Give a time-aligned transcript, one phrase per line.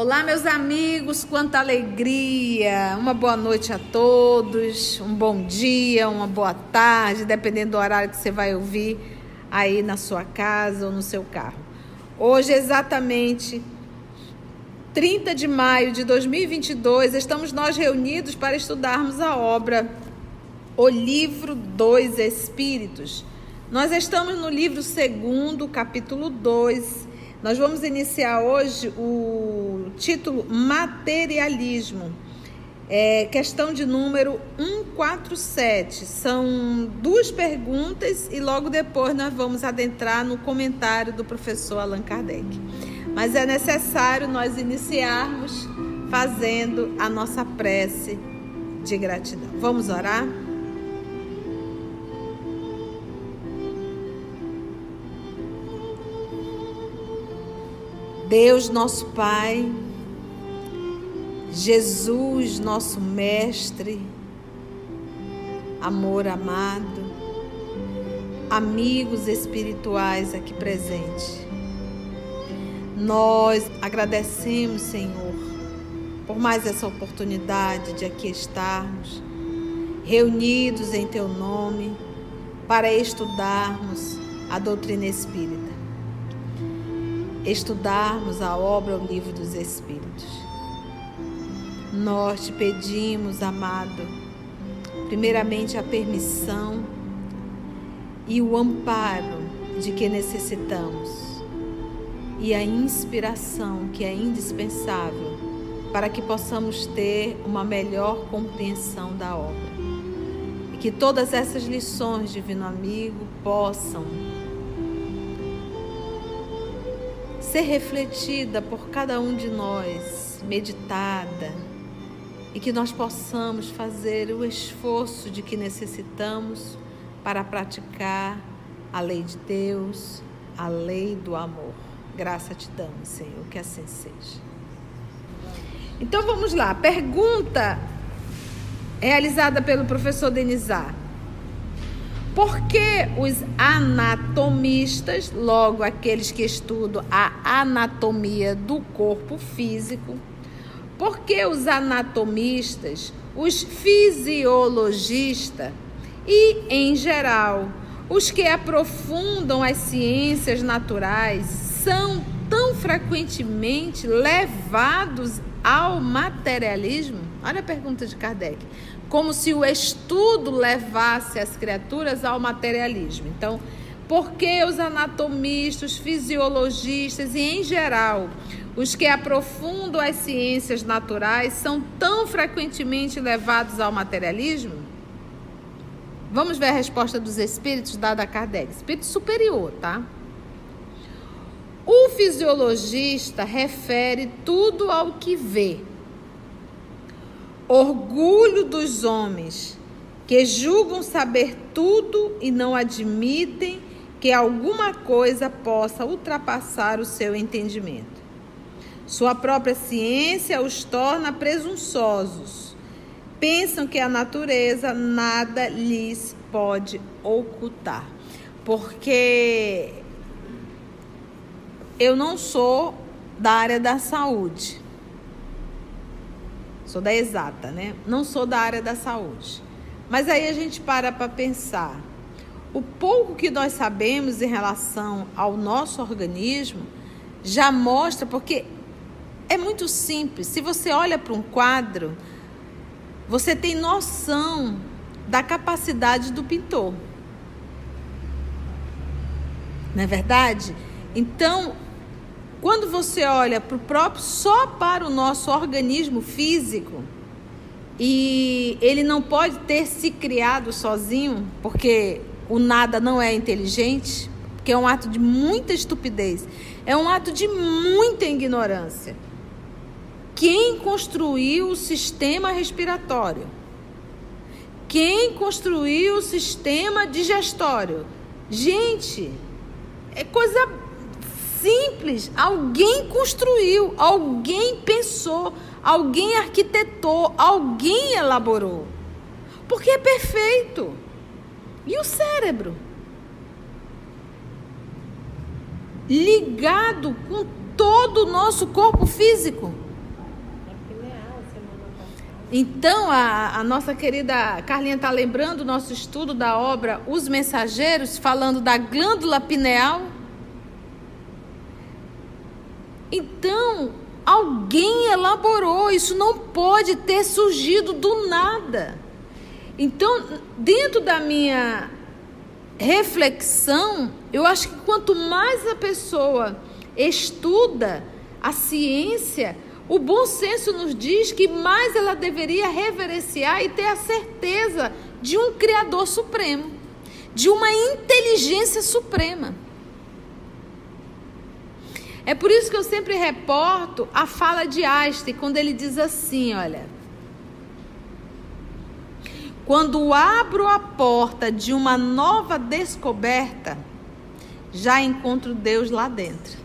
[0.00, 2.96] Olá, meus amigos, quanta alegria!
[2.96, 8.16] Uma boa noite a todos, um bom dia, uma boa tarde, dependendo do horário que
[8.16, 8.96] você vai ouvir
[9.50, 11.58] aí na sua casa ou no seu carro.
[12.16, 13.60] Hoje, exatamente
[14.94, 19.90] 30 de maio de 2022, estamos nós reunidos para estudarmos a obra
[20.76, 23.24] O Livro dos Espíritos.
[23.68, 27.08] Nós estamos no livro segundo, capítulo 2
[27.40, 32.12] nós vamos iniciar hoje o título Materialismo.
[32.88, 36.06] É, questão de número 147.
[36.06, 42.46] São duas perguntas e logo depois nós vamos adentrar no comentário do professor Allan Kardec.
[43.14, 45.68] Mas é necessário nós iniciarmos
[46.10, 48.18] fazendo a nossa prece
[48.84, 49.50] de gratidão.
[49.60, 50.24] Vamos orar?
[58.28, 59.72] Deus, nosso Pai,
[61.50, 64.02] Jesus, nosso Mestre,
[65.80, 67.10] amor amado,
[68.50, 71.38] amigos espirituais aqui presentes.
[72.98, 75.34] Nós agradecemos, Senhor,
[76.26, 79.22] por mais essa oportunidade de aqui estarmos
[80.04, 81.96] reunidos em Teu nome
[82.66, 84.18] para estudarmos
[84.50, 85.57] a doutrina espírita
[87.50, 90.26] estudarmos a obra O Livro dos Espíritos.
[91.92, 94.02] Nós te pedimos, amado,
[95.08, 96.84] primeiramente a permissão
[98.26, 99.48] e o amparo
[99.80, 101.42] de que necessitamos
[102.38, 105.38] e a inspiração que é indispensável
[105.92, 109.78] para que possamos ter uma melhor compreensão da obra.
[110.74, 114.04] E que todas essas lições, Divino Amigo, possam
[117.58, 121.52] ser refletida por cada um de nós, meditada,
[122.54, 126.78] e que nós possamos fazer o esforço de que necessitamos
[127.24, 128.38] para praticar
[128.92, 130.22] a lei de Deus,
[130.56, 131.72] a lei do amor.
[132.16, 134.40] Graça te damos, Senhor, que assim seja.
[136.00, 137.76] Então vamos lá, pergunta
[139.00, 140.94] realizada pelo professor Denizar.
[142.38, 150.16] Por que os anatomistas, logo aqueles que estudam a anatomia do corpo físico,
[150.96, 155.72] por que os anatomistas, os fisiologistas
[156.28, 157.68] e, em geral,
[158.08, 167.18] os que aprofundam as ciências naturais são tão frequentemente levados ao materialismo?
[167.42, 168.64] Olha a pergunta de Kardec
[169.08, 173.28] como se o estudo levasse as criaturas ao materialismo.
[173.28, 173.60] Então,
[174.06, 178.28] por que os anatomistas, fisiologistas e, em geral,
[178.76, 184.74] os que aprofundam as ciências naturais são tão frequentemente levados ao materialismo?
[186.30, 188.70] Vamos ver a resposta dos espíritos dada a Kardec.
[188.70, 190.02] Espírito superior, tá?
[191.86, 195.80] O fisiologista refere tudo ao que vê,
[197.68, 199.78] orgulho dos homens
[200.26, 203.80] que julgam saber tudo e não admitem
[204.20, 208.18] que alguma coisa possa ultrapassar o seu entendimento.
[209.06, 212.76] Sua própria ciência os torna presunçosos.
[213.40, 218.04] Pensam que a natureza nada lhes pode ocultar.
[218.64, 219.94] Porque
[221.98, 222.94] eu não sou
[223.38, 224.77] da área da saúde.
[226.88, 227.94] Sou da exata, né?
[228.06, 229.62] Não sou da área da saúde.
[230.08, 232.00] Mas aí a gente para para pensar.
[232.72, 236.80] O pouco que nós sabemos em relação ao nosso organismo
[237.44, 238.64] já mostra, porque
[239.50, 240.46] é muito simples.
[240.46, 242.16] Se você olha para um quadro,
[243.28, 244.78] você tem noção
[245.28, 246.94] da capacidade do pintor.
[249.94, 250.74] Não é verdade?
[251.14, 251.74] Então,
[252.60, 257.02] quando você olha para o próprio, só para o nosso organismo físico,
[257.98, 264.30] e ele não pode ter se criado sozinho, porque o nada não é inteligente,
[264.64, 266.46] que é um ato de muita estupidez,
[266.84, 269.16] é um ato de muita ignorância.
[270.34, 273.46] Quem construiu o sistema respiratório?
[274.86, 278.06] Quem construiu o sistema digestório?
[278.48, 279.30] Gente,
[280.14, 280.68] é coisa
[281.60, 282.30] simples.
[282.36, 285.52] Alguém construiu, alguém pensou,
[285.82, 288.86] alguém arquitetou, alguém elaborou.
[289.66, 290.94] Porque é perfeito.
[291.86, 292.76] E o cérebro?
[296.08, 297.46] Ligado com
[297.76, 299.72] todo o nosso corpo físico.
[302.50, 308.16] Então, a, a nossa querida Carlinha está lembrando o nosso estudo da obra Os Mensageiros,
[308.16, 310.00] falando da glândula pineal.
[313.10, 313.92] Então,
[314.24, 318.98] alguém elaborou, isso não pode ter surgido do nada.
[319.78, 320.24] Então,
[320.56, 321.90] dentro da minha
[322.76, 326.56] reflexão, eu acho que quanto mais a pessoa
[326.96, 328.04] estuda
[328.40, 329.56] a ciência,
[329.88, 335.38] o bom senso nos diz que mais ela deveria reverenciar e ter a certeza de
[335.38, 336.70] um Criador Supremo,
[337.34, 339.54] de uma inteligência suprema.
[342.28, 346.52] É por isso que eu sempre reporto a fala de Einstein, quando ele diz assim:
[346.52, 346.84] olha.
[349.64, 353.78] Quando abro a porta de uma nova descoberta,
[354.70, 356.58] já encontro Deus lá dentro.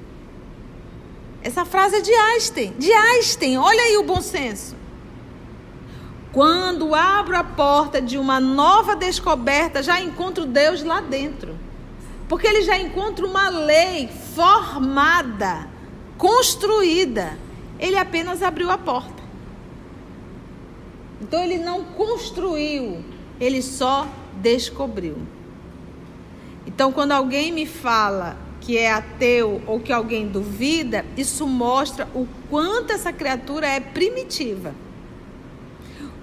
[1.41, 2.73] Essa frase é de Einstein.
[2.77, 4.75] De Einstein, olha aí o bom senso.
[6.33, 11.57] Quando abro a porta de uma nova descoberta, já encontro Deus lá dentro.
[12.27, 15.67] Porque ele já encontra uma lei formada,
[16.17, 17.37] construída.
[17.79, 19.23] Ele apenas abriu a porta.
[21.21, 23.03] Então ele não construiu,
[23.39, 24.07] ele só
[24.41, 25.17] descobriu.
[26.65, 32.27] Então quando alguém me fala que é ateu ou que alguém duvida, isso mostra o
[32.49, 34.73] quanto essa criatura é primitiva.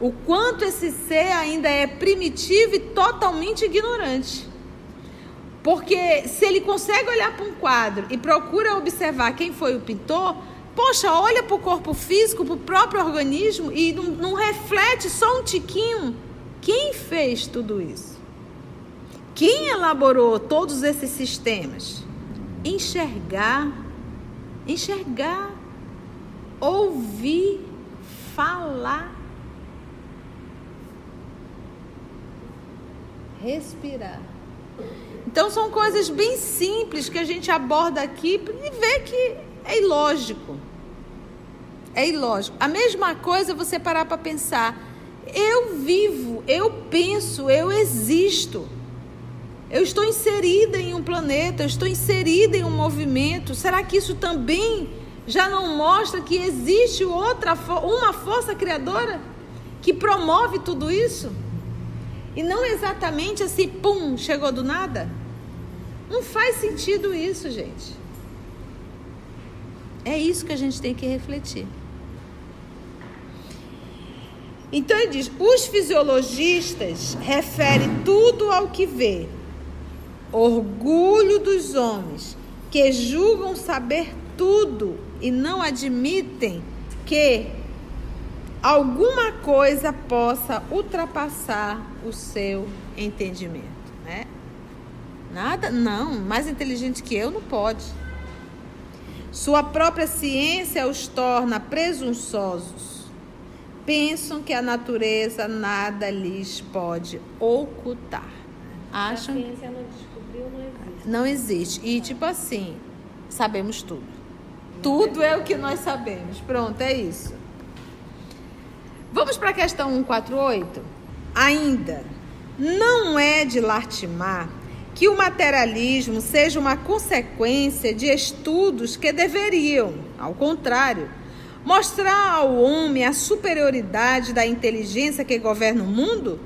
[0.01, 4.50] O quanto esse ser ainda é primitivo e totalmente ignorante.
[5.63, 10.35] Porque se ele consegue olhar para um quadro e procura observar quem foi o pintor,
[10.75, 15.39] poxa, olha para o corpo físico, para o próprio organismo e não, não reflete só
[15.39, 16.17] um tiquinho.
[16.61, 18.19] Quem fez tudo isso?
[19.35, 22.05] Quem elaborou todos esses sistemas?
[22.65, 23.73] enxergar,
[24.67, 25.51] enxergar,
[26.61, 27.61] ouvir,
[28.35, 29.11] falar,
[33.41, 34.21] respirar.
[35.27, 40.57] Então são coisas bem simples que a gente aborda aqui e vê que é ilógico.
[41.95, 42.57] É ilógico.
[42.59, 44.77] A mesma coisa você parar para pensar.
[45.33, 48.69] Eu vivo, eu penso, eu existo.
[49.71, 53.55] Eu estou inserida em um planeta, eu estou inserida em um movimento.
[53.55, 54.91] Será que isso também
[55.27, 59.21] já não mostra que existe outra uma força criadora
[59.81, 61.31] que promove tudo isso?
[62.41, 65.11] E não exatamente assim, pum, chegou do nada?
[66.09, 67.95] Não faz sentido isso, gente.
[70.07, 71.67] É isso que a gente tem que refletir.
[74.73, 79.29] Então ele diz: os fisiologistas referem tudo ao que vê,
[80.33, 82.39] orgulho dos homens
[82.71, 86.63] que julgam saber tudo e não admitem
[87.05, 87.49] que
[88.63, 93.65] alguma coisa possa ultrapassar o seu entendimento,
[94.05, 94.25] né?
[95.33, 97.85] Nada, não, mais inteligente que eu não pode.
[99.31, 103.05] Sua própria ciência os torna presunçosos.
[103.87, 108.29] Pensam que a natureza nada lhes pode ocultar.
[108.93, 109.35] Acham.
[109.35, 109.85] A ciência não
[111.05, 111.81] não existe.
[111.85, 112.77] E tipo assim,
[113.29, 114.21] sabemos tudo.
[114.83, 116.41] Tudo é o que nós sabemos.
[116.41, 117.35] Pronto, é isso.
[119.13, 120.81] Vamos para a questão 148?
[121.35, 122.05] Ainda
[122.57, 124.49] não é de Lartimar
[124.95, 131.09] que o materialismo seja uma consequência de estudos que deveriam, ao contrário,
[131.65, 136.39] mostrar ao homem a superioridade da inteligência que governa o mundo?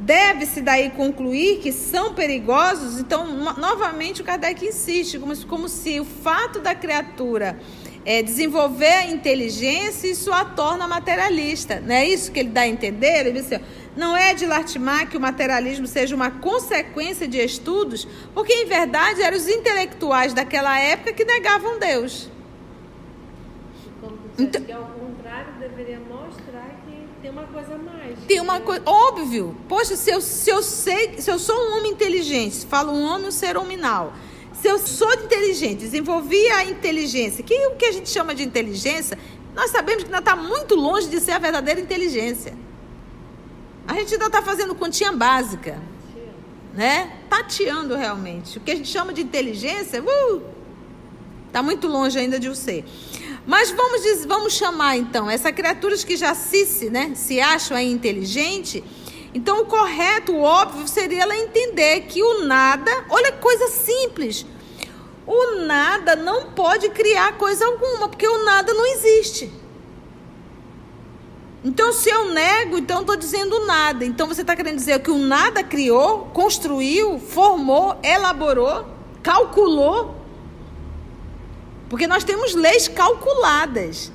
[0.00, 2.98] Deve-se daí concluir que são perigosos?
[2.98, 7.58] Então, novamente, o Kardec insiste, como, como se o fato da criatura
[8.04, 11.80] é, desenvolver a inteligência, isso a torna materialista.
[11.80, 13.20] Não é isso que ele dá a entender?
[13.20, 13.64] Ele diz assim,
[13.96, 19.22] não é de Lartimar que o materialismo seja uma consequência de estudos, porque em verdade
[19.22, 22.28] eram os intelectuais daquela época que negavam Deus.
[24.36, 28.18] Então, que ao contrário deveria mostrar que tem uma coisa mais.
[28.26, 28.82] Tem uma coisa.
[28.84, 29.56] Óbvio.
[29.68, 31.20] Poxa, se eu, se eu sei.
[31.20, 34.12] Se eu sou um homem inteligente, falo um homem, um ser hominal.
[34.64, 39.18] Se eu sou inteligente, desenvolvi a inteligência, que o que a gente chama de inteligência,
[39.54, 42.56] nós sabemos que ainda está muito longe de ser a verdadeira inteligência.
[43.86, 45.78] A gente ainda está fazendo continha básica.
[46.72, 47.12] Né?
[47.28, 48.56] Tateando realmente.
[48.56, 50.42] O que a gente chama de inteligência, uh,
[51.52, 52.86] tá muito longe ainda de o ser.
[53.46, 57.92] Mas vamos, dizer, vamos chamar então essas criaturas que já se, né, se acham aí
[57.92, 58.82] inteligente.
[59.34, 64.46] Então o correto, o óbvio seria ela entender que o nada, olha coisa simples.
[65.26, 69.50] O nada não pode criar coisa alguma, porque o nada não existe.
[71.64, 74.04] Então, se eu nego, então estou dizendo nada.
[74.04, 78.86] Então, você está querendo dizer que o nada criou, construiu, formou, elaborou,
[79.22, 80.14] calculou.
[81.88, 84.12] Porque nós temos leis calculadas.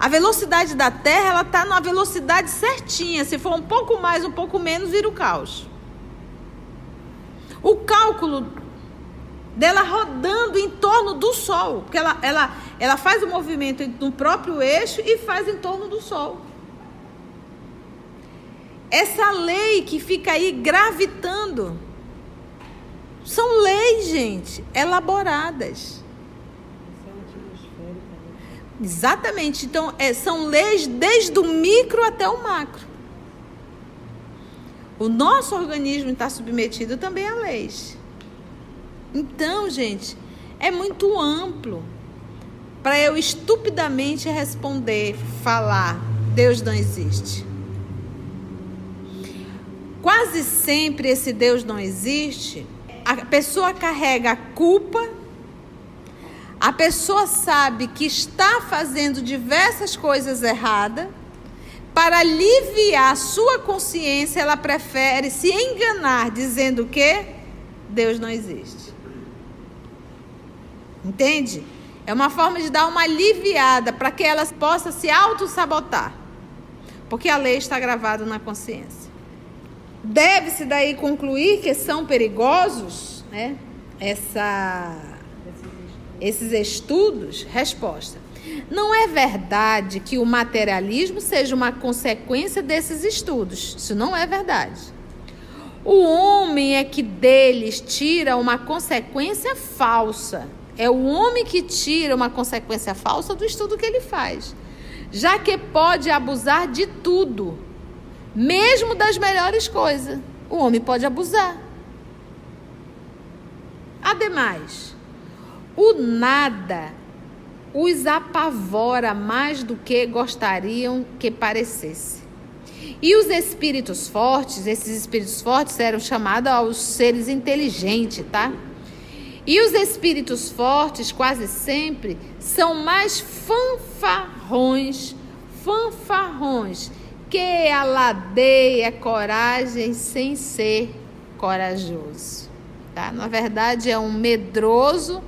[0.00, 3.24] A velocidade da Terra, ela está na velocidade certinha.
[3.24, 5.68] Se for um pouco mais, um pouco menos, vira o caos.
[7.62, 8.46] O cálculo
[9.58, 14.62] dela rodando em torno do Sol, porque ela, ela, ela faz o movimento no próprio
[14.62, 16.40] eixo e faz em torno do Sol.
[18.88, 21.76] Essa lei que fica aí gravitando
[23.24, 26.04] são leis, gente, elaboradas.
[28.80, 29.66] Exatamente.
[29.66, 32.86] Então, é, são leis desde o micro até o macro.
[35.00, 37.97] O nosso organismo está submetido também a leis.
[39.14, 40.16] Então, gente,
[40.58, 41.82] é muito amplo
[42.82, 46.00] para eu estupidamente responder, falar,
[46.34, 47.44] Deus não existe.
[50.00, 52.66] Quase sempre esse Deus não existe,
[53.04, 55.18] a pessoa carrega a culpa
[56.60, 61.06] a pessoa sabe que está fazendo diversas coisas erradas.
[61.94, 67.26] Para aliviar a sua consciência, ela prefere se enganar dizendo que
[67.88, 68.77] Deus não existe.
[71.08, 71.64] Entende?
[72.06, 76.12] É uma forma de dar uma aliviada para que ela possa se auto-sabotar.
[77.08, 79.10] Porque a lei está gravada na consciência.
[80.04, 83.56] Deve-se daí concluir que são perigosos, né?
[83.98, 84.94] Essa
[86.20, 87.44] esses estudos?
[87.44, 88.18] Resposta.
[88.70, 93.76] Não é verdade que o materialismo seja uma consequência desses estudos.
[93.78, 94.80] Isso não é verdade.
[95.84, 100.48] O homem é que deles tira uma consequência falsa.
[100.78, 104.54] É o homem que tira uma consequência falsa do estudo que ele faz.
[105.10, 107.58] Já que pode abusar de tudo,
[108.34, 110.20] mesmo das melhores coisas.
[110.48, 111.56] O homem pode abusar.
[114.00, 114.94] Ademais,
[115.76, 116.92] o nada
[117.74, 122.22] os apavora mais do que gostariam que parecesse.
[123.02, 128.52] E os espíritos fortes, esses espíritos fortes eram chamados aos seres inteligentes, tá?
[129.48, 135.16] E os espíritos fortes, quase sempre, são mais fanfarrões,
[135.64, 136.90] fanfarrões,
[137.30, 140.94] que aladeia coragem sem ser
[141.38, 142.50] corajoso.
[142.94, 143.10] Tá?
[143.10, 145.22] Na verdade, é um medroso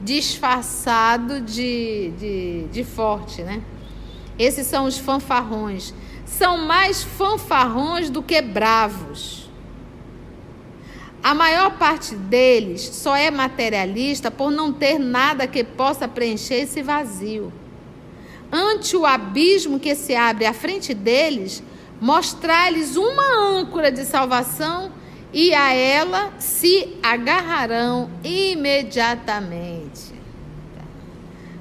[0.00, 3.62] disfarçado de, de, de forte, né?
[4.36, 5.94] Esses são os fanfarrões.
[6.26, 9.39] São mais fanfarrões do que bravos.
[11.22, 16.82] A maior parte deles só é materialista por não ter nada que possa preencher esse
[16.82, 17.52] vazio.
[18.50, 21.62] Ante o abismo que se abre à frente deles,
[22.00, 24.90] mostrar-lhes uma âncora de salvação
[25.32, 30.10] e a ela se agarrarão imediatamente.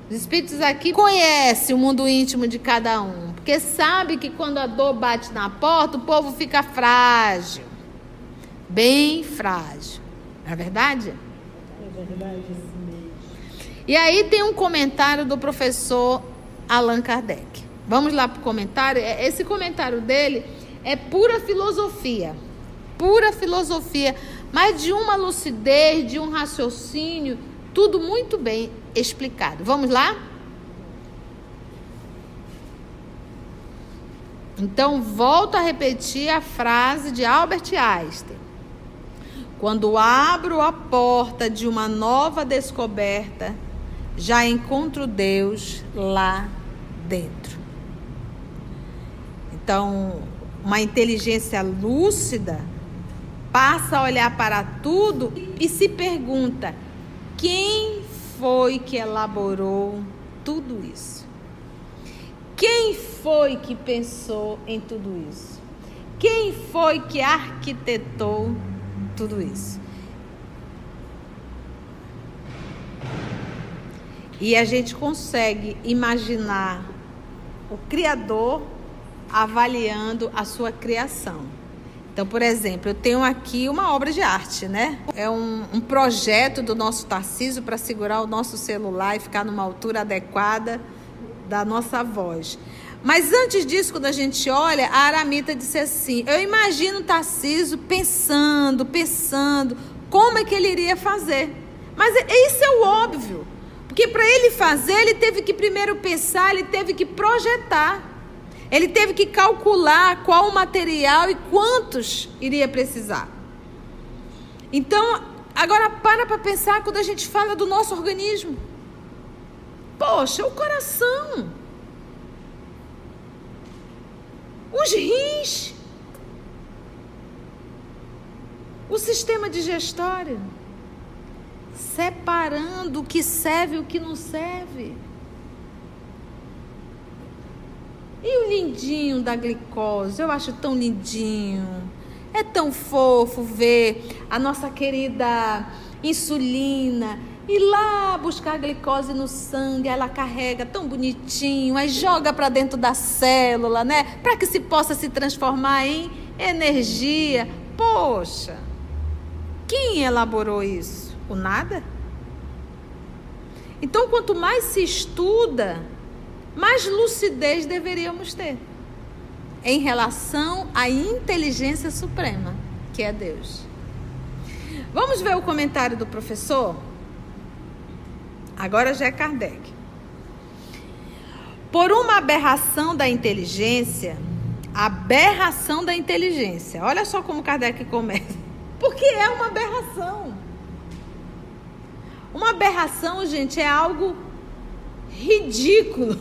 [0.10, 4.66] Os espíritos aqui conhecem o mundo íntimo de cada um, porque sabe que quando a
[4.66, 7.64] dor bate na porta, o povo fica frágil,
[8.70, 10.02] bem frágil.
[10.46, 11.10] Não é verdade?
[11.10, 12.44] É verdade.
[13.88, 16.22] E aí tem um comentário do professor
[16.68, 17.64] Allan Kardec.
[17.88, 19.02] Vamos lá para o comentário.
[19.02, 20.46] É, esse comentário dele
[20.84, 22.36] é pura filosofia
[23.00, 24.14] pura filosofia,
[24.52, 27.40] mas de uma lucidez, de um raciocínio,
[27.74, 29.64] tudo muito bem explicado.
[29.64, 30.18] Vamos lá?
[34.58, 38.38] Então, volto a repetir a frase de Albert Einstein.
[39.60, 43.54] Quando abro a porta de uma nova descoberta,
[44.16, 46.48] já encontro Deus lá
[47.08, 47.60] dentro.
[49.52, 50.22] Então,
[50.64, 52.62] uma inteligência lúcida
[53.52, 56.74] passa a olhar para tudo e se pergunta:
[57.36, 58.02] quem
[58.40, 60.02] foi que elaborou
[60.46, 61.28] tudo isso?
[62.56, 65.60] Quem foi que pensou em tudo isso?
[66.18, 68.56] Quem foi que arquitetou
[69.20, 69.78] tudo isso?
[74.40, 76.82] E a gente consegue imaginar
[77.70, 78.62] o Criador
[79.30, 81.42] avaliando a sua criação.
[82.14, 85.00] Então, por exemplo, eu tenho aqui uma obra de arte, né?
[85.14, 89.64] É um, um projeto do nosso Tarcísio para segurar o nosso celular e ficar numa
[89.64, 90.82] altura adequada
[91.50, 92.58] da nossa voz.
[93.04, 97.78] Mas antes disso, quando a gente olha, a Aramita disse assim: Eu imagino o Tarcísio
[97.78, 99.78] pensando, pensando,
[100.10, 101.56] como é que ele iria fazer.
[101.96, 103.48] Mas isso é o óbvio.
[103.88, 108.04] Porque para ele fazer, ele teve que primeiro pensar, ele teve que projetar.
[108.72, 113.28] Ele teve que calcular qual o material e quantos iria precisar.
[114.72, 115.24] Então,
[115.56, 118.58] agora para para pensar quando a gente fala do nosso organismo.
[119.98, 121.50] Poxa, o coração.
[124.72, 125.74] Os rins.
[128.90, 130.40] O sistema digestório.
[131.76, 134.96] Separando o que serve e o que não serve.
[138.22, 140.22] E o lindinho da glicose?
[140.22, 141.90] Eu acho tão lindinho.
[142.34, 145.66] É tão fofo ver a nossa querida
[146.04, 152.48] insulina ir lá buscar a glicose no sangue, ela carrega tão bonitinho, aí joga para
[152.48, 154.04] dentro da célula, né?
[154.22, 157.50] Para que se possa se transformar em energia.
[157.76, 158.56] Poxa,
[159.68, 161.18] quem elaborou isso?
[161.28, 161.84] O nada?
[163.82, 165.82] Então, quanto mais se estuda,
[166.56, 168.58] mais lucidez deveríamos ter
[169.64, 172.54] em relação à inteligência suprema,
[172.94, 173.62] que é Deus.
[174.94, 176.76] Vamos ver o comentário do professor?
[178.60, 179.74] Agora já é Kardec.
[181.72, 184.18] Por uma aberração da inteligência,
[184.74, 186.84] aberração da inteligência.
[186.84, 188.38] Olha só como Kardec começa.
[188.78, 190.38] Porque é uma aberração.
[192.34, 194.14] Uma aberração, gente, é algo
[195.10, 196.18] ridículo.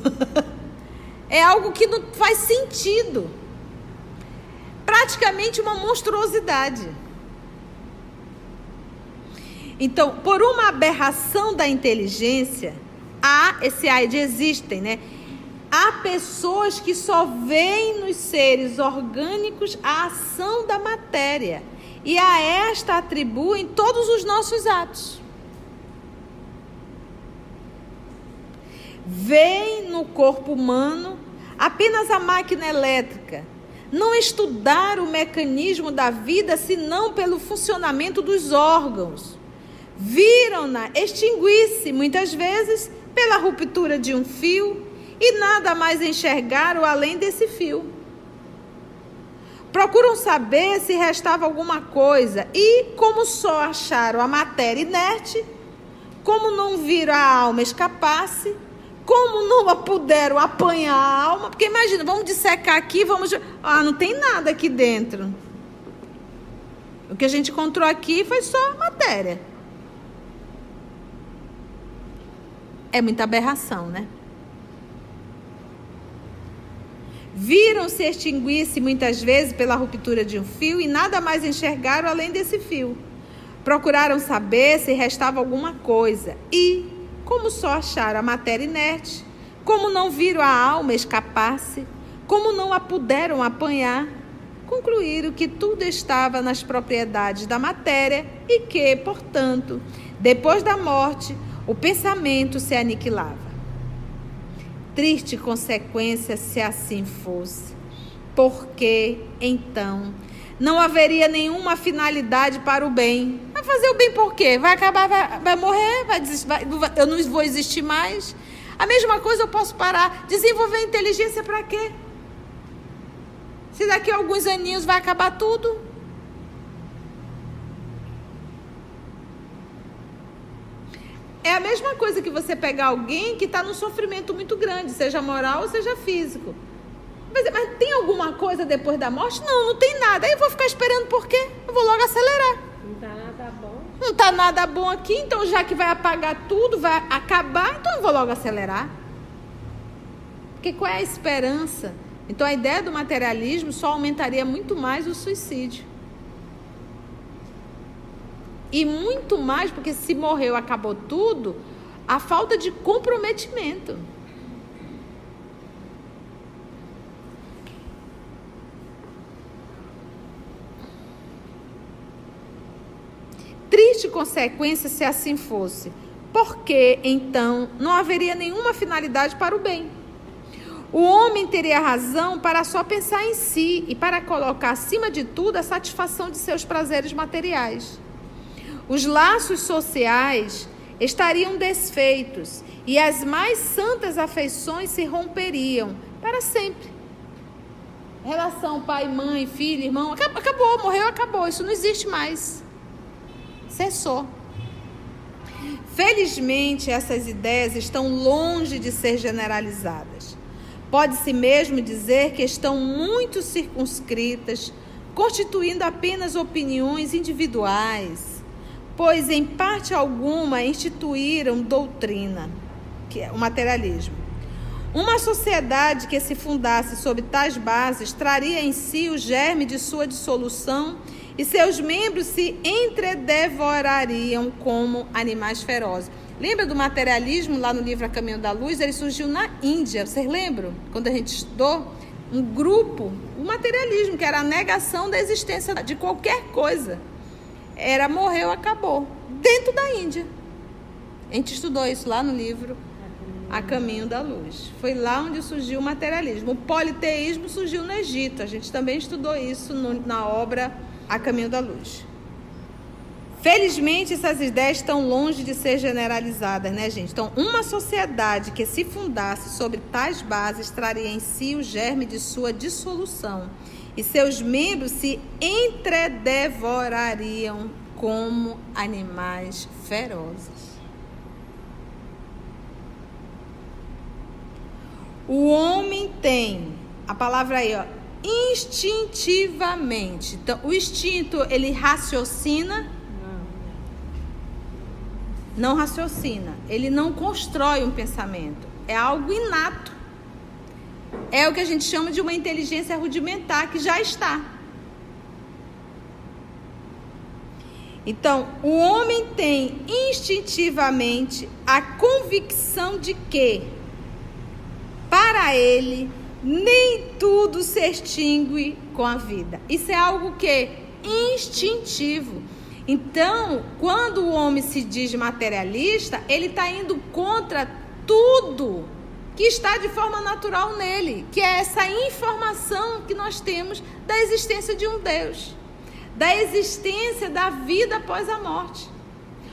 [1.28, 3.28] é algo que não faz sentido.
[4.86, 6.88] Praticamente uma monstruosidade.
[9.80, 12.74] Então, por uma aberração da inteligência,
[13.22, 14.98] há esse AIDS existem, né?
[15.70, 21.62] Há pessoas que só veem nos seres orgânicos a ação da matéria
[22.04, 25.20] e a esta atribuem todos os nossos atos.
[29.06, 31.18] Veem no corpo humano
[31.58, 33.44] apenas a máquina elétrica,
[33.92, 39.37] não estudar o mecanismo da vida senão pelo funcionamento dos órgãos
[39.98, 44.86] viram-na extinguir-se muitas vezes pela ruptura de um fio
[45.20, 47.92] e nada mais enxergaram além desse fio.
[49.72, 55.44] Procuram saber se restava alguma coisa e, como só acharam a matéria inerte,
[56.22, 58.54] como não viram a alma escapar-se,
[59.04, 63.34] como não a puderam apanhar a alma, porque imagina, vamos dissecar aqui, vamos.
[63.62, 65.32] Ah, não tem nada aqui dentro.
[67.10, 69.40] O que a gente encontrou aqui foi só matéria.
[72.98, 74.08] É muita aberração, né?
[77.32, 82.58] Viram-se extinguir-se muitas vezes pela ruptura de um fio e nada mais enxergaram além desse
[82.58, 82.98] fio.
[83.62, 86.86] Procuraram saber se restava alguma coisa e,
[87.24, 89.24] como só acharam a matéria inerte,
[89.64, 91.86] como não viram a alma escapar-se,
[92.26, 94.08] como não a puderam apanhar,
[94.66, 99.80] concluíram que tudo estava nas propriedades da matéria e que, portanto,
[100.18, 101.36] depois da morte,
[101.68, 103.36] o pensamento se aniquilava.
[104.96, 107.76] Triste consequência se assim fosse,
[108.34, 110.14] porque então
[110.58, 113.40] não haveria nenhuma finalidade para o bem.
[113.52, 114.58] Vai fazer o bem por quê?
[114.58, 118.34] Vai acabar, vai, vai morrer, vai, vai, eu não vou existir mais.
[118.78, 120.26] A mesma coisa eu posso parar.
[120.26, 121.92] Desenvolver inteligência para quê?
[123.72, 125.87] Se daqui a alguns aninhos vai acabar tudo.
[131.42, 135.22] É a mesma coisa que você pegar alguém que está num sofrimento muito grande, seja
[135.22, 136.54] moral ou seja físico.
[137.32, 139.40] Mas, mas, tem alguma coisa depois da morte?
[139.44, 140.26] Não, não tem nada.
[140.26, 141.50] Aí eu vou ficar esperando por quê?
[141.66, 142.58] Eu vou logo acelerar.
[142.84, 143.82] Não está nada bom.
[144.00, 148.02] Não está nada bom aqui, então já que vai apagar tudo, vai acabar, então eu
[148.02, 148.88] vou logo acelerar.
[150.54, 151.94] Porque qual é a esperança?
[152.28, 155.84] Então a ideia do materialismo só aumentaria muito mais o suicídio.
[158.70, 161.56] E muito mais, porque se morreu, acabou tudo,
[162.06, 163.96] a falta de comprometimento.
[173.70, 175.92] Triste consequência se assim fosse,
[176.32, 179.90] porque então não haveria nenhuma finalidade para o bem.
[180.90, 185.56] O homem teria razão para só pensar em si e para colocar acima de tudo
[185.56, 188.00] a satisfação de seus prazeres materiais.
[188.88, 196.90] Os laços sociais estariam desfeitos e as mais santas afeições se romperiam para sempre.
[198.24, 201.46] Relação pai, mãe, filho, irmão, acabou, morreu, acabou.
[201.46, 202.64] Isso não existe mais.
[203.68, 204.26] Cessou.
[205.94, 210.36] Felizmente, essas ideias estão longe de ser generalizadas.
[210.90, 214.72] Pode-se mesmo dizer que estão muito circunscritas,
[215.14, 218.37] constituindo apenas opiniões individuais,
[218.98, 222.50] pois em parte alguma instituíram doutrina,
[223.08, 224.12] que é o materialismo.
[224.92, 230.04] Uma sociedade que se fundasse sobre tais bases traria em si o germe de sua
[230.04, 230.98] dissolução
[231.38, 236.10] e seus membros se entredevorariam como animais ferozes.
[236.40, 238.80] Lembra do materialismo lá no livro A Caminho da Luz?
[238.80, 240.06] Ele surgiu na Índia.
[240.06, 240.74] Vocês lembram?
[240.90, 241.86] Quando a gente estudou
[242.32, 246.98] um grupo, o materialismo, que era a negação da existência de qualquer coisa.
[247.78, 249.06] Era morreu, acabou.
[249.40, 250.26] Dentro da Índia.
[251.30, 252.76] A gente estudou isso lá no livro
[253.48, 254.72] A Caminho da Luz.
[254.80, 256.52] Foi lá onde surgiu o materialismo.
[256.52, 258.42] O politeísmo surgiu no Egito.
[258.42, 260.76] A gente também estudou isso no, na obra
[261.08, 262.04] A Caminho da Luz.
[263.40, 267.12] Felizmente, essas ideias estão longe de ser generalizadas, né, gente?
[267.12, 272.18] Então, uma sociedade que se fundasse sobre tais bases traria em si o germe de
[272.18, 273.48] sua dissolução
[273.98, 280.78] e seus membros se entredevorariam como animais ferozes.
[285.26, 286.74] O homem tem,
[287.08, 287.82] a palavra aí, ó,
[288.22, 290.36] instintivamente.
[290.36, 292.96] Então, o instinto, ele raciocina
[295.56, 299.97] não raciocina, ele não constrói um pensamento, é algo inato.
[301.30, 304.40] É o que a gente chama de uma inteligência rudimentar que já está.
[308.06, 313.62] Então, o homem tem instintivamente a convicção de que,
[315.10, 316.10] para ele,
[316.42, 319.60] nem tudo se extingue com a vida.
[319.68, 320.70] Isso é algo que
[321.04, 322.42] instintivo.
[322.86, 327.70] Então, quando o homem se diz materialista, ele está indo contra
[328.06, 328.86] tudo
[329.38, 334.74] que está de forma natural nele, que é essa informação que nós temos da existência
[334.74, 335.54] de um Deus,
[336.16, 338.90] da existência da vida após a morte.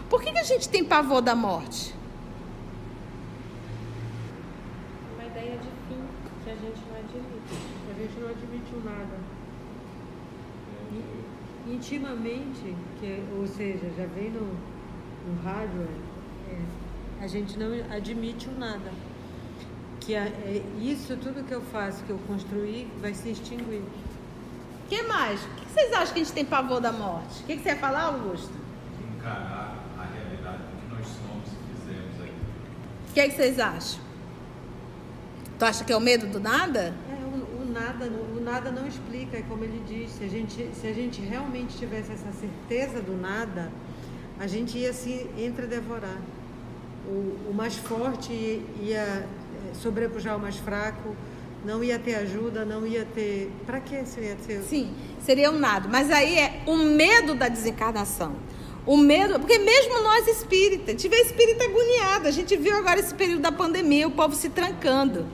[0.10, 1.94] Por que, que a gente tem pavor da morte?
[5.14, 6.02] Uma ideia de fim
[6.44, 7.56] que a gente não admite.
[7.88, 9.20] A gente não admite o nada.
[11.68, 14.48] Intimamente, que, ou seja, já vem no,
[15.28, 15.88] no rádio,
[16.50, 18.92] é, a gente não admite o nada.
[20.06, 23.82] Que a, é, isso tudo que eu faço, que eu construí, vai se extinguir.
[24.86, 25.44] O que mais?
[25.44, 27.42] O que vocês acham que a gente tem pavor da morte?
[27.42, 28.54] O que, que você ia falar, Augusto?
[29.18, 32.34] Encarar a realidade do que nós somos e fizemos aí.
[33.10, 34.00] O que, que vocês acham?
[35.58, 36.94] Tu acha que é o medo do nada?
[37.10, 40.12] É, o, o nada, o nada não explica, é como ele diz.
[40.12, 43.72] Se a, gente, se a gente realmente tivesse essa certeza do nada,
[44.40, 46.20] a gente ia se entredevorar.
[47.08, 48.34] O, o mais forte
[48.82, 49.28] ia é,
[49.74, 51.16] sobrepujar o mais fraco,
[51.66, 53.52] não ia ter ajuda, não ia ter.
[53.66, 54.62] Para que isso ia ter?
[54.62, 55.90] Sim, seria um nada.
[55.90, 58.36] Mas aí é o medo da desencarnação.
[58.86, 63.42] O medo, porque mesmo nós espírita, tiver espírita agoniado, a gente viu agora esse período
[63.42, 65.26] da pandemia, o povo se trancando.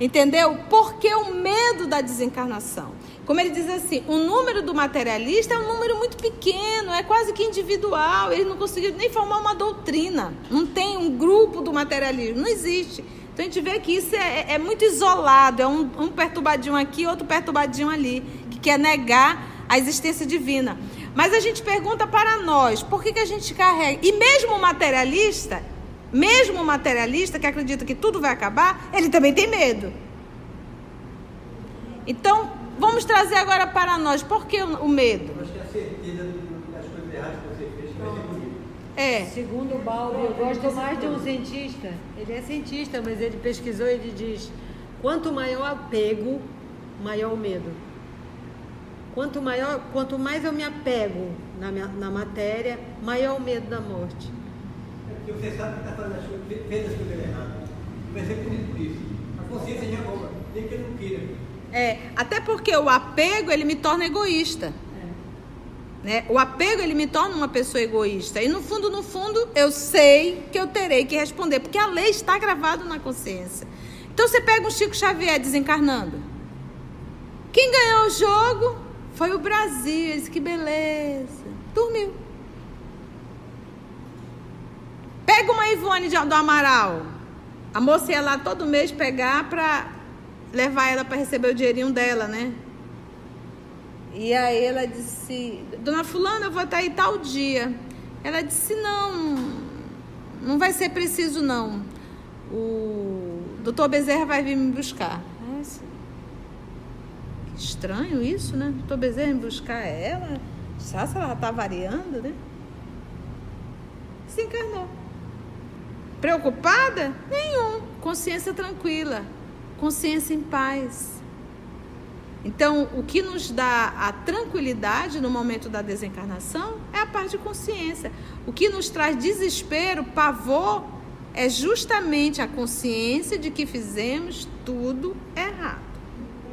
[0.00, 0.58] Entendeu?
[0.70, 2.92] Porque o medo da desencarnação.
[3.26, 7.32] Como ele diz assim, o número do materialista é um número muito pequeno, é quase
[7.32, 8.32] que individual.
[8.32, 10.32] Ele não conseguiu nem formar uma doutrina.
[10.50, 13.04] Não tem um grupo do materialismo, não existe.
[13.36, 17.06] Então a gente vê que isso é, é muito isolado, é um, um perturbadinho aqui,
[17.06, 20.78] outro perturbadinho ali, que quer negar a existência divina.
[21.14, 24.00] Mas a gente pergunta para nós, por que, que a gente carrega?
[24.02, 25.62] E mesmo o materialista,
[26.10, 29.92] mesmo o materialista que acredita que tudo vai acabar, ele também tem medo.
[32.06, 35.34] Então, vamos trazer agora para nós, por que o medo?
[35.36, 36.24] Eu acho que é a certeza
[36.72, 38.56] das coisas erradas que você fez que vai ser bonito.
[38.96, 39.26] É.
[39.26, 41.92] Segundo o Balbi, eu gosto mais de um cientista.
[42.16, 44.50] Ele é cientista, mas ele pesquisou e ele diz:
[45.02, 46.40] quanto maior o apego,
[47.02, 47.70] maior o medo.
[49.14, 53.80] Quanto, maior, quanto mais eu me apego na, minha, na matéria, maior o medo da
[53.80, 54.30] morte.
[55.10, 57.68] É porque você sabe que está fazendo as coisas, fez as coisas erradas.
[58.12, 59.00] Vai ser punido por isso.
[59.38, 61.22] A consciência já cobra, nem que ele não queira.
[61.72, 64.72] É, até porque o apego ele me torna egoísta.
[66.06, 66.24] Né?
[66.28, 68.40] O apego ele me torna uma pessoa egoísta.
[68.40, 72.10] E no fundo, no fundo, eu sei que eu terei que responder, porque a lei
[72.10, 73.66] está gravada na consciência.
[74.14, 76.22] Então você pega um Chico Xavier desencarnando.
[77.52, 78.78] Quem ganhou o jogo
[79.16, 80.14] foi o Brasil.
[80.14, 81.44] Disse, que beleza.
[81.74, 82.14] Dormiu.
[85.26, 87.04] Pega uma Ivone do Amaral.
[87.74, 89.90] A moça ia lá todo mês pegar para
[90.52, 92.54] levar ela para receber o dinheirinho dela, né?
[94.18, 97.74] E aí ela disse, Dona Fulana, eu vou estar aí tal dia.
[98.24, 99.36] Ela disse, não,
[100.40, 101.82] não vai ser preciso não.
[102.50, 105.22] O doutor Bezerra vai vir me buscar.
[107.56, 108.72] Que estranho isso, né?
[108.74, 110.40] Doutor Bezerra me buscar ela.
[110.78, 112.32] Sabe se ela está variando, né?
[114.28, 114.88] Se encarnou.
[116.22, 117.12] Preocupada?
[117.30, 117.82] Nenhum.
[118.00, 119.22] Consciência tranquila.
[119.78, 121.15] Consciência em paz.
[122.44, 127.38] Então, o que nos dá a tranquilidade no momento da desencarnação é a parte de
[127.38, 128.12] consciência.
[128.46, 130.84] O que nos traz desespero, pavor,
[131.34, 135.80] é justamente a consciência de que fizemos tudo errado.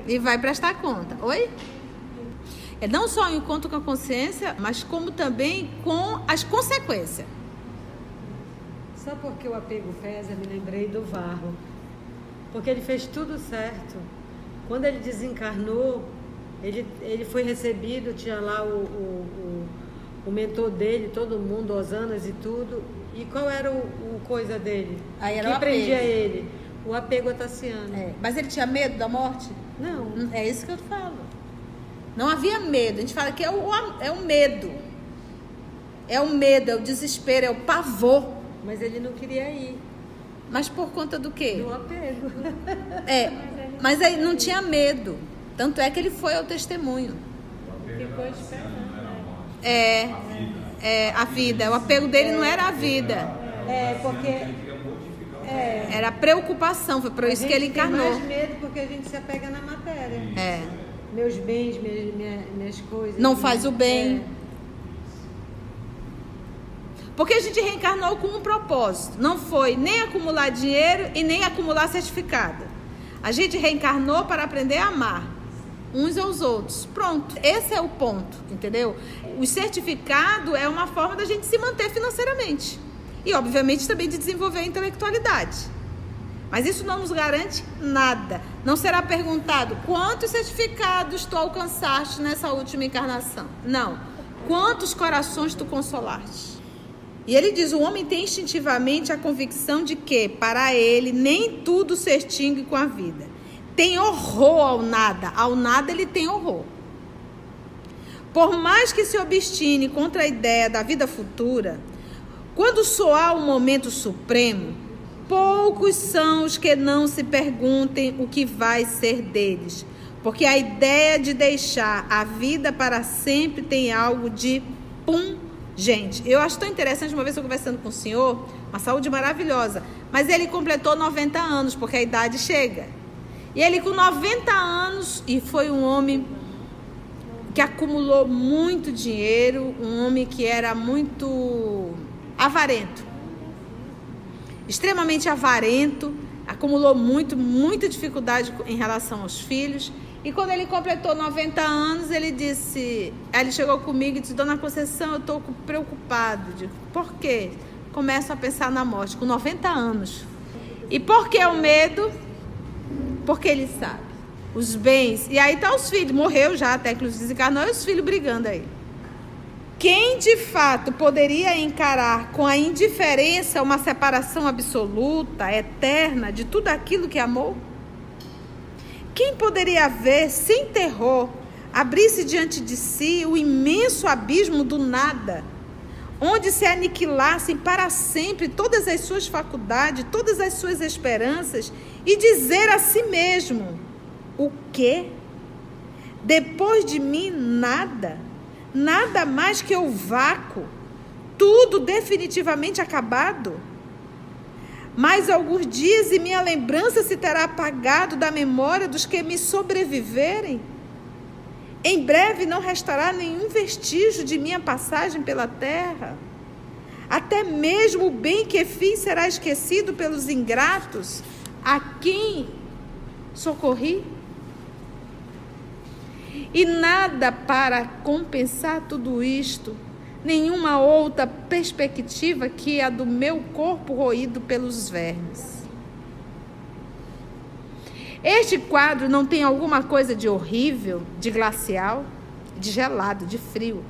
[0.08, 1.18] E vai prestar conta.
[1.24, 1.50] Oi?
[2.82, 7.26] É não só o encontro com a consciência, mas como também com as consequências.
[8.98, 11.54] Só porque o apego pesa, me lembrei do Varro.
[12.52, 13.96] Porque ele fez tudo certo.
[14.68, 16.04] Quando ele desencarnou,
[16.64, 19.26] ele, ele foi recebido, tinha lá o, o,
[20.26, 22.82] o, o mentor dele, todo mundo, Osanas e tudo.
[23.14, 24.98] E qual era o, o coisa dele?
[25.20, 25.72] Aí era que o apego.
[25.72, 26.50] prendia ele?
[26.86, 27.96] O apego ataciano.
[27.96, 29.50] É, mas ele tinha medo da morte?
[29.80, 30.30] Não.
[30.34, 31.18] É isso que eu falo.
[32.16, 32.98] Não havia medo.
[32.98, 34.72] A gente fala que é o, é o medo.
[36.08, 38.34] É o medo, é o desespero, é o pavor.
[38.64, 39.78] Mas ele não queria ir.
[40.52, 41.56] Mas por conta do quê?
[41.56, 42.32] Do apego.
[43.08, 43.32] É,
[43.84, 45.18] mas aí não tinha medo.
[45.58, 47.18] Tanto é que ele foi ao testemunho.
[47.86, 49.34] Era a né?
[49.62, 50.56] É, a vida.
[50.82, 51.72] é a vida.
[51.72, 53.16] O apego dele não era a vida.
[53.68, 54.28] É, porque.
[55.46, 57.02] É, Era a preocupação.
[57.02, 58.10] Foi por isso que ele gente tem encarnou.
[58.10, 60.32] mais medo porque a gente se apega na matéria.
[60.40, 60.62] É.
[61.12, 63.20] Meus bens, minhas, minhas, minhas coisas.
[63.20, 64.24] Não faz o bem.
[64.30, 64.44] É.
[67.18, 69.18] Porque a gente reencarnou com um propósito.
[69.20, 72.72] Não foi nem acumular dinheiro e nem acumular certificado.
[73.24, 75.24] A gente reencarnou para aprender a amar
[75.94, 76.86] uns aos outros.
[76.94, 77.36] Pronto.
[77.42, 78.98] Esse é o ponto, entendeu?
[79.40, 82.78] O certificado é uma forma da gente se manter financeiramente.
[83.26, 85.58] E, obviamente, também de desenvolver a intelectualidade.
[86.52, 88.42] Mas isso não nos garante nada.
[88.66, 93.48] Não será perguntado quantos certificados tu alcançaste nessa última encarnação.
[93.66, 93.98] Não.
[94.48, 96.53] Quantos corações tu consolaste?
[97.26, 101.96] E ele diz: o homem tem instintivamente a convicção de que, para ele, nem tudo
[101.96, 103.28] se extingue com a vida.
[103.76, 105.32] Tem horror ao nada.
[105.36, 106.64] Ao nada ele tem horror.
[108.34, 111.80] Por mais que se obstine contra a ideia da vida futura,
[112.56, 114.76] quando soar o momento supremo,
[115.28, 119.86] poucos são os que não se perguntem o que vai ser deles.
[120.24, 124.62] Porque a ideia de deixar a vida para sempre tem algo de
[125.06, 125.38] pum
[125.76, 129.82] Gente, eu acho tão interessante, uma vez eu conversando com o senhor, uma saúde maravilhosa,
[130.12, 132.88] mas ele completou 90 anos, porque a idade chega.
[133.56, 136.26] E ele com 90 anos, e foi um homem
[137.54, 141.92] que acumulou muito dinheiro, um homem que era muito
[142.38, 143.04] avarento.
[144.68, 146.14] Extremamente avarento,
[146.48, 149.92] acumulou muito, muita dificuldade em relação aos filhos.
[150.24, 155.12] E quando ele completou 90 anos, ele disse, ele chegou comigo e disse, Dona Conceição,
[155.12, 156.54] eu estou preocupado.
[156.54, 157.52] Digo, por quê?
[157.92, 160.24] Começo a pensar na morte, com 90 anos.
[160.90, 162.10] E por que o medo?
[163.26, 164.14] Porque ele sabe.
[164.56, 165.28] Os bens.
[165.30, 168.48] E aí tá os filhos, morreu já, até que os desencarnou, e os filhos brigando
[168.48, 168.66] aí.
[169.78, 177.10] Quem de fato poderia encarar com a indiferença uma separação absoluta, eterna, de tudo aquilo
[177.10, 177.58] que amou?
[179.16, 181.30] Quem poderia ver, sem terror,
[181.72, 185.44] abrir-se diante de si o imenso abismo do nada,
[186.20, 191.72] onde se aniquilassem para sempre todas as suas faculdades, todas as suas esperanças,
[192.06, 193.80] e dizer a si mesmo:
[194.38, 195.10] o quê?
[196.24, 198.18] Depois de mim, nada,
[198.74, 200.66] nada mais que o vácuo,
[201.38, 203.60] tudo definitivamente acabado?
[204.96, 210.62] Mais alguns dias e minha lembrança se terá apagado da memória dos que me sobreviverem?
[211.84, 216.16] Em breve não restará nenhum vestígio de minha passagem pela terra?
[217.10, 221.24] Até mesmo o bem que fiz será esquecido pelos ingratos
[221.66, 222.48] a quem
[223.34, 224.04] socorri?
[226.54, 229.76] E nada para compensar tudo isto
[230.24, 235.64] nenhuma outra perspectiva que a do meu corpo roído pelos vermes.
[238.24, 242.06] Este quadro não tem alguma coisa de horrível, de glacial,
[242.58, 243.84] de gelado, de frio.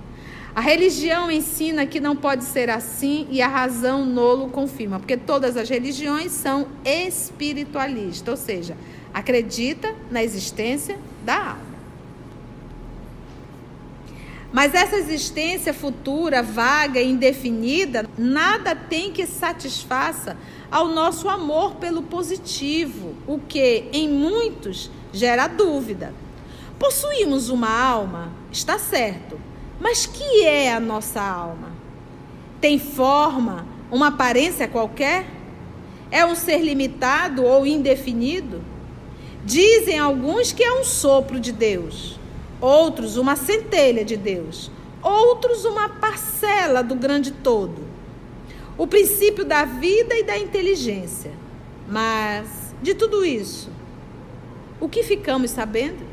[0.55, 5.57] A religião ensina que não pode ser assim e a razão nolo confirma, porque todas
[5.57, 8.77] as religiões são espiritualistas, ou seja,
[9.13, 11.72] acredita na existência da alma.
[14.53, 20.37] Mas essa existência futura, vaga e indefinida, nada tem que satisfaça
[20.69, 26.13] ao nosso amor pelo positivo, o que em muitos gera dúvida.
[26.77, 29.41] Possuímos uma alma, está certo,
[29.79, 31.71] mas que é a nossa alma?
[32.61, 35.25] Tem forma, uma aparência qualquer?
[36.11, 38.63] É um ser limitado ou indefinido?
[39.43, 42.21] Dizem alguns que é um sopro de Deus
[42.63, 44.71] outros uma centelha de Deus,
[45.01, 47.83] outros uma parcela do grande todo.
[48.77, 51.31] O princípio da vida e da inteligência.
[51.87, 53.69] Mas, de tudo isso,
[54.79, 56.05] o que ficamos sabendo?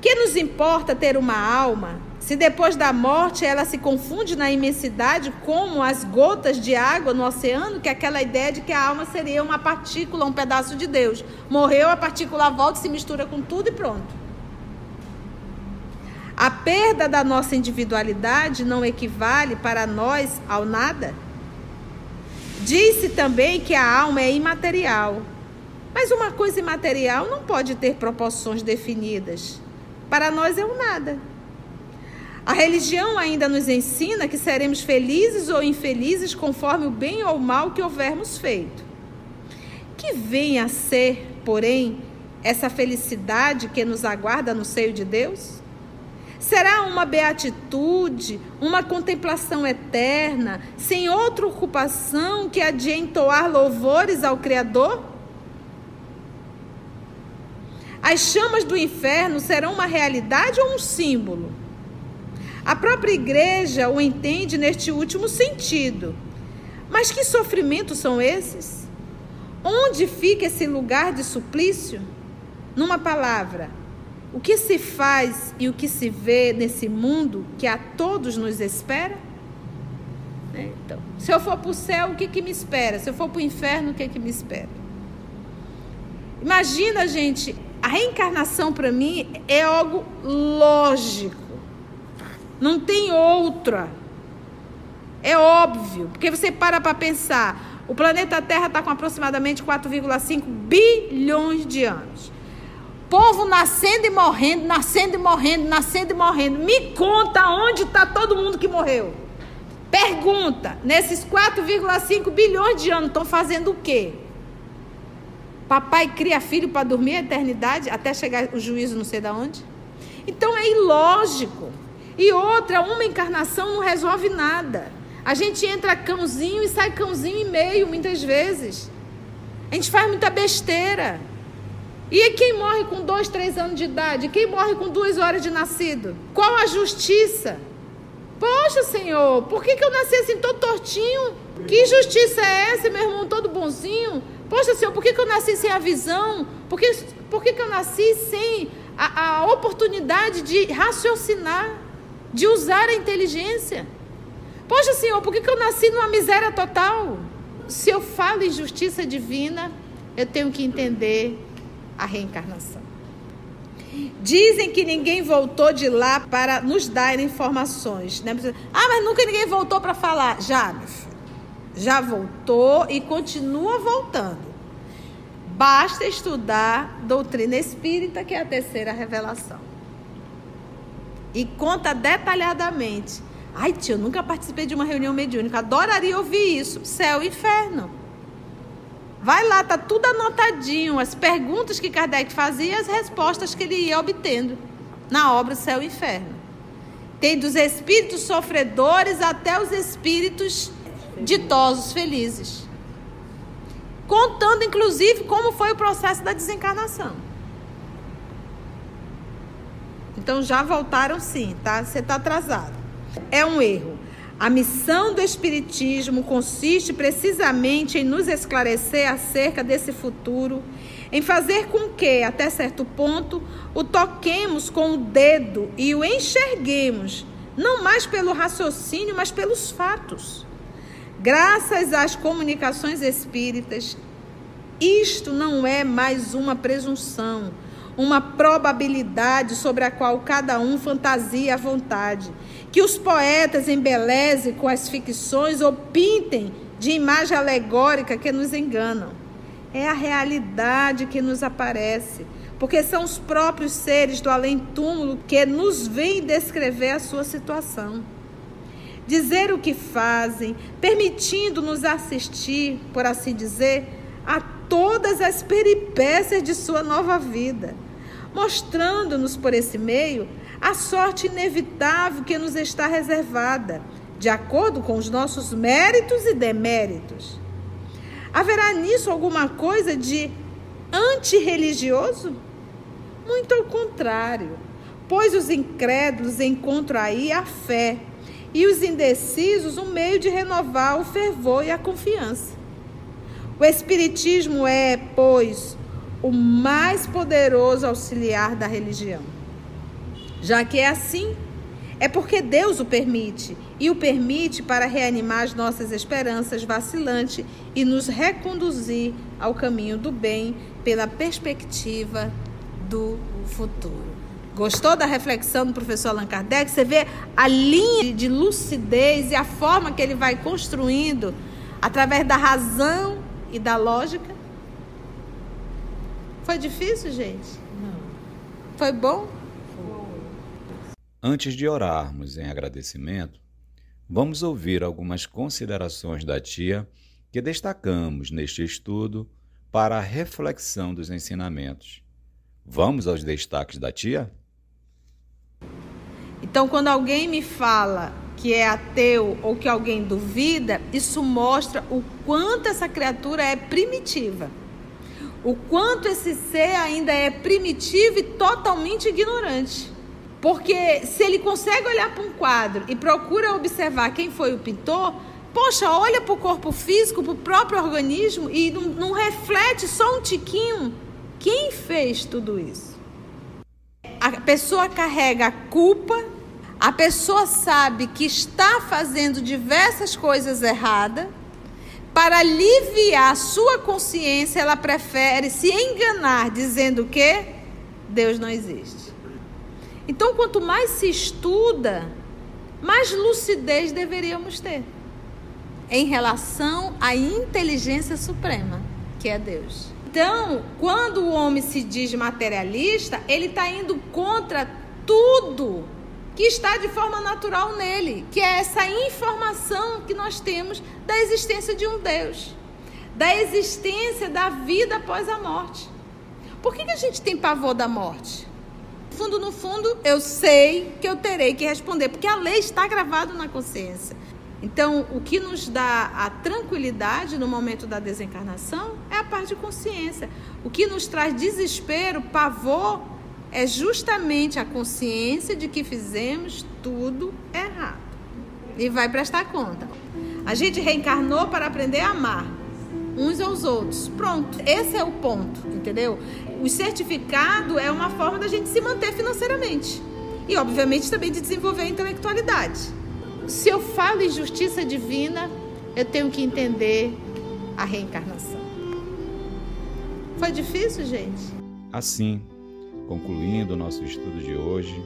[0.00, 5.32] Que nos importa ter uma alma se depois da morte ela se confunde na imensidade
[5.46, 9.06] como as gotas de água no oceano, que é aquela ideia de que a alma
[9.06, 11.24] seria uma partícula, um pedaço de Deus.
[11.48, 14.27] Morreu, a partícula volta, se mistura com tudo e pronto.
[16.38, 21.12] A perda da nossa individualidade não equivale para nós ao nada?
[22.60, 25.20] Disse também que a alma é imaterial.
[25.92, 29.60] Mas uma coisa imaterial não pode ter proporções definidas.
[30.08, 31.18] Para nós é um nada.
[32.46, 37.40] A religião ainda nos ensina que seremos felizes ou infelizes conforme o bem ou o
[37.40, 38.84] mal que houvermos feito.
[39.96, 41.98] Que vem a ser, porém,
[42.44, 45.66] essa felicidade que nos aguarda no seio de Deus?
[46.38, 54.36] Será uma beatitude, uma contemplação eterna, sem outra ocupação que a de entoar louvores ao
[54.36, 55.02] Criador?
[58.00, 61.52] As chamas do inferno serão uma realidade ou um símbolo?
[62.64, 66.14] A própria igreja o entende neste último sentido.
[66.88, 68.86] Mas que sofrimentos são esses?
[69.64, 72.00] Onde fica esse lugar de suplício?
[72.76, 73.70] Numa palavra,
[74.32, 78.60] o que se faz e o que se vê nesse mundo que a todos nos
[78.60, 79.16] espera?
[80.52, 80.70] Né?
[80.84, 82.98] Então, se eu for para o céu, o que, que me espera?
[82.98, 84.68] Se eu for para o inferno, o que, que me espera?
[86.42, 91.36] Imagina, gente, a reencarnação para mim é algo lógico.
[92.60, 93.88] Não tem outra.
[95.22, 97.82] É óbvio, porque você para para pensar.
[97.88, 102.30] O planeta Terra está com aproximadamente 4,5 bilhões de anos.
[103.10, 106.58] Povo nascendo e morrendo, nascendo e morrendo, nascendo e morrendo.
[106.58, 109.14] Me conta onde está todo mundo que morreu.
[109.90, 114.12] Pergunta: nesses 4,5 bilhões de anos estão fazendo o quê?
[115.66, 119.64] Papai cria filho para dormir a eternidade até chegar o juízo não sei de onde?
[120.26, 121.70] Então é ilógico.
[122.16, 124.90] E outra, uma encarnação não resolve nada.
[125.24, 128.90] A gente entra cãozinho e sai cãozinho e meio muitas vezes.
[129.70, 131.20] A gente faz muita besteira.
[132.10, 134.28] E quem morre com dois, três anos de idade?
[134.28, 136.16] Quem morre com duas horas de nascido?
[136.32, 137.60] Qual a justiça?
[138.40, 141.34] Poxa, Senhor, por que, que eu nasci assim todo tortinho?
[141.66, 144.22] Que justiça é essa, meu irmão, todo bonzinho?
[144.48, 146.46] Poxa, Senhor, por que, que eu nasci sem a visão?
[146.68, 146.90] Por que,
[147.28, 151.76] por que, que eu nasci sem a, a oportunidade de raciocinar,
[152.32, 153.86] de usar a inteligência?
[154.66, 157.18] Poxa, Senhor, por que, que eu nasci numa miséria total?
[157.66, 159.70] Se eu falo em justiça divina,
[160.16, 161.38] eu tenho que entender
[161.98, 162.80] a reencarnação.
[164.22, 168.20] Dizem que ninguém voltou de lá para nos dar informações.
[168.22, 168.36] Né?
[168.72, 170.40] Ah, mas nunca ninguém voltou para falar.
[170.40, 171.08] Já, meu filho.
[171.74, 174.48] Já voltou e continua voltando.
[175.48, 179.58] Basta estudar doutrina espírita, que é a terceira revelação.
[181.34, 183.20] E conta detalhadamente.
[183.54, 185.58] Ai, tio, eu nunca participei de uma reunião mediúnica.
[185.58, 186.84] Adoraria ouvir isso.
[186.84, 187.97] Céu e inferno.
[189.22, 193.74] Vai lá, tá tudo anotadinho, as perguntas que Kardec fazia e as respostas que ele
[193.74, 194.56] ia obtendo
[195.10, 196.36] na obra Céu e Inferno.
[197.20, 200.70] Tem dos espíritos sofredores até os espíritos
[201.20, 202.68] ditosos, felizes.
[204.06, 207.16] Contando, inclusive, como foi o processo da desencarnação.
[210.16, 211.82] Então já voltaram sim, tá?
[211.82, 212.72] Você está atrasado.
[213.30, 213.97] É um erro.
[214.38, 220.62] A missão do Espiritismo consiste precisamente em nos esclarecer acerca desse futuro,
[221.10, 223.42] em fazer com que, até certo ponto,
[223.74, 227.26] o toquemos com o dedo e o enxerguemos,
[227.56, 230.46] não mais pelo raciocínio, mas pelos fatos.
[231.18, 233.96] Graças às comunicações espíritas,
[234.80, 237.50] isto não é mais uma presunção,
[237.98, 242.32] uma probabilidade sobre a qual cada um fantasia à vontade
[242.70, 249.10] que os poetas embelezem com as ficções ou pintem de imagem alegórica que nos enganam.
[249.74, 252.24] é a realidade que nos aparece,
[252.58, 258.02] porque são os próprios seres do além-túmulo que nos vêm descrever a sua situação.
[259.06, 263.86] Dizer o que fazem, permitindo-nos assistir, por assim dizer,
[264.26, 267.74] a todas as peripécias de sua nova vida,
[268.34, 270.28] mostrando-nos por esse meio
[270.60, 273.80] a sorte inevitável que nos está reservada,
[274.18, 277.38] de acordo com os nossos méritos e deméritos.
[278.32, 280.30] Haverá nisso alguma coisa de
[280.92, 282.34] antirreligioso?
[283.26, 284.58] Muito ao contrário,
[285.08, 287.98] pois os incrédulos encontram aí a fé
[288.52, 292.56] e os indecisos um meio de renovar o fervor e a confiança.
[293.60, 295.76] O Espiritismo é, pois,
[296.22, 299.20] o mais poderoso auxiliar da religião.
[300.42, 301.36] Já que é assim,
[302.00, 307.44] é porque Deus o permite e o permite para reanimar as nossas esperanças vacilantes
[307.74, 312.32] e nos reconduzir ao caminho do bem pela perspectiva
[312.88, 314.16] do futuro.
[314.54, 316.70] Gostou da reflexão do professor Allan Kardec?
[316.70, 317.06] Você vê
[317.36, 321.34] a linha de lucidez e a forma que ele vai construindo
[321.80, 323.18] através da razão
[323.52, 324.37] e da lógica?
[326.48, 327.46] Foi difícil, gente?
[327.78, 328.78] Não.
[328.78, 329.28] Foi bom?
[331.22, 333.38] Antes de orarmos em agradecimento,
[334.08, 336.88] vamos ouvir algumas considerações da tia
[337.30, 339.28] que destacamos neste estudo
[339.70, 342.02] para a reflexão dos ensinamentos.
[342.64, 344.32] Vamos aos destaques da tia?
[346.42, 352.02] Então, quando alguém me fala que é ateu ou que alguém duvida, isso mostra o
[352.24, 354.50] quanto essa criatura é primitiva.
[355.44, 359.90] O quanto esse ser ainda é primitivo e totalmente ignorante.
[360.40, 365.14] Porque se ele consegue olhar para um quadro e procura observar quem foi o pintor,
[365.52, 370.16] poxa, olha para o corpo físico, para o próprio organismo e não, não reflete só
[370.16, 370.94] um tiquinho.
[371.38, 372.96] Quem fez tudo isso?
[374.20, 376.24] A pessoa carrega a culpa,
[376.78, 381.26] a pessoa sabe que está fazendo diversas coisas erradas.
[382.18, 387.44] Para aliviar sua consciência, ela prefere se enganar dizendo que
[388.08, 389.12] Deus não existe.
[390.08, 392.10] Então, quanto mais se estuda,
[392.82, 394.82] mais lucidez deveríamos ter
[395.88, 398.82] em relação à inteligência suprema,
[399.20, 399.86] que é Deus.
[400.10, 404.68] Então, quando o homem se diz materialista, ele está indo contra
[405.06, 405.84] tudo
[406.38, 411.74] que está de forma natural nele, que é essa informação que nós temos da existência
[411.74, 412.54] de um Deus,
[413.16, 415.90] da existência da vida após a morte.
[416.62, 418.46] Por que, que a gente tem pavor da morte?
[419.10, 423.34] fundo, no fundo, eu sei que eu terei que responder, porque a lei está gravada
[423.34, 424.16] na consciência.
[424.62, 429.56] Então, o que nos dá a tranquilidade no momento da desencarnação é a parte de
[429.56, 430.30] consciência.
[430.62, 433.17] O que nos traz desespero, pavor,
[433.50, 437.98] é justamente a consciência de que fizemos tudo errado.
[438.76, 439.88] E vai prestar conta.
[440.46, 442.46] A gente reencarnou para aprender a amar
[443.16, 444.08] uns aos outros.
[444.08, 446.18] Pronto, esse é o ponto, entendeu?
[446.62, 450.00] O certificado é uma forma da gente se manter financeiramente
[450.48, 452.80] e, obviamente, também de desenvolver a intelectualidade.
[453.48, 455.50] Se eu falo em justiça divina,
[455.96, 457.16] eu tenho que entender
[457.76, 458.60] a reencarnação.
[460.38, 461.42] Foi difícil, gente?
[461.92, 462.40] Assim,
[463.08, 465.02] concluindo o nosso estudo de hoje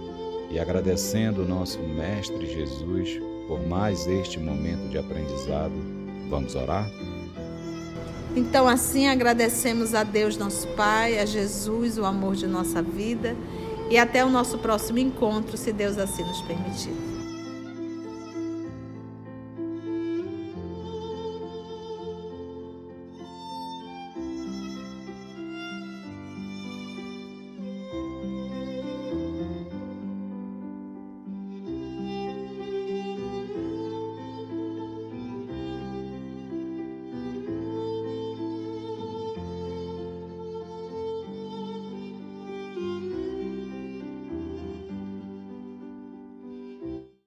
[0.50, 5.72] e agradecendo o nosso Mestre Jesus por mais este momento de aprendizado,
[6.28, 6.90] vamos orar?
[8.34, 13.36] Então, assim, agradecemos a Deus, nosso Pai, a Jesus, o amor de nossa vida,
[13.90, 17.11] e até o nosso próximo encontro, se Deus assim nos permitir.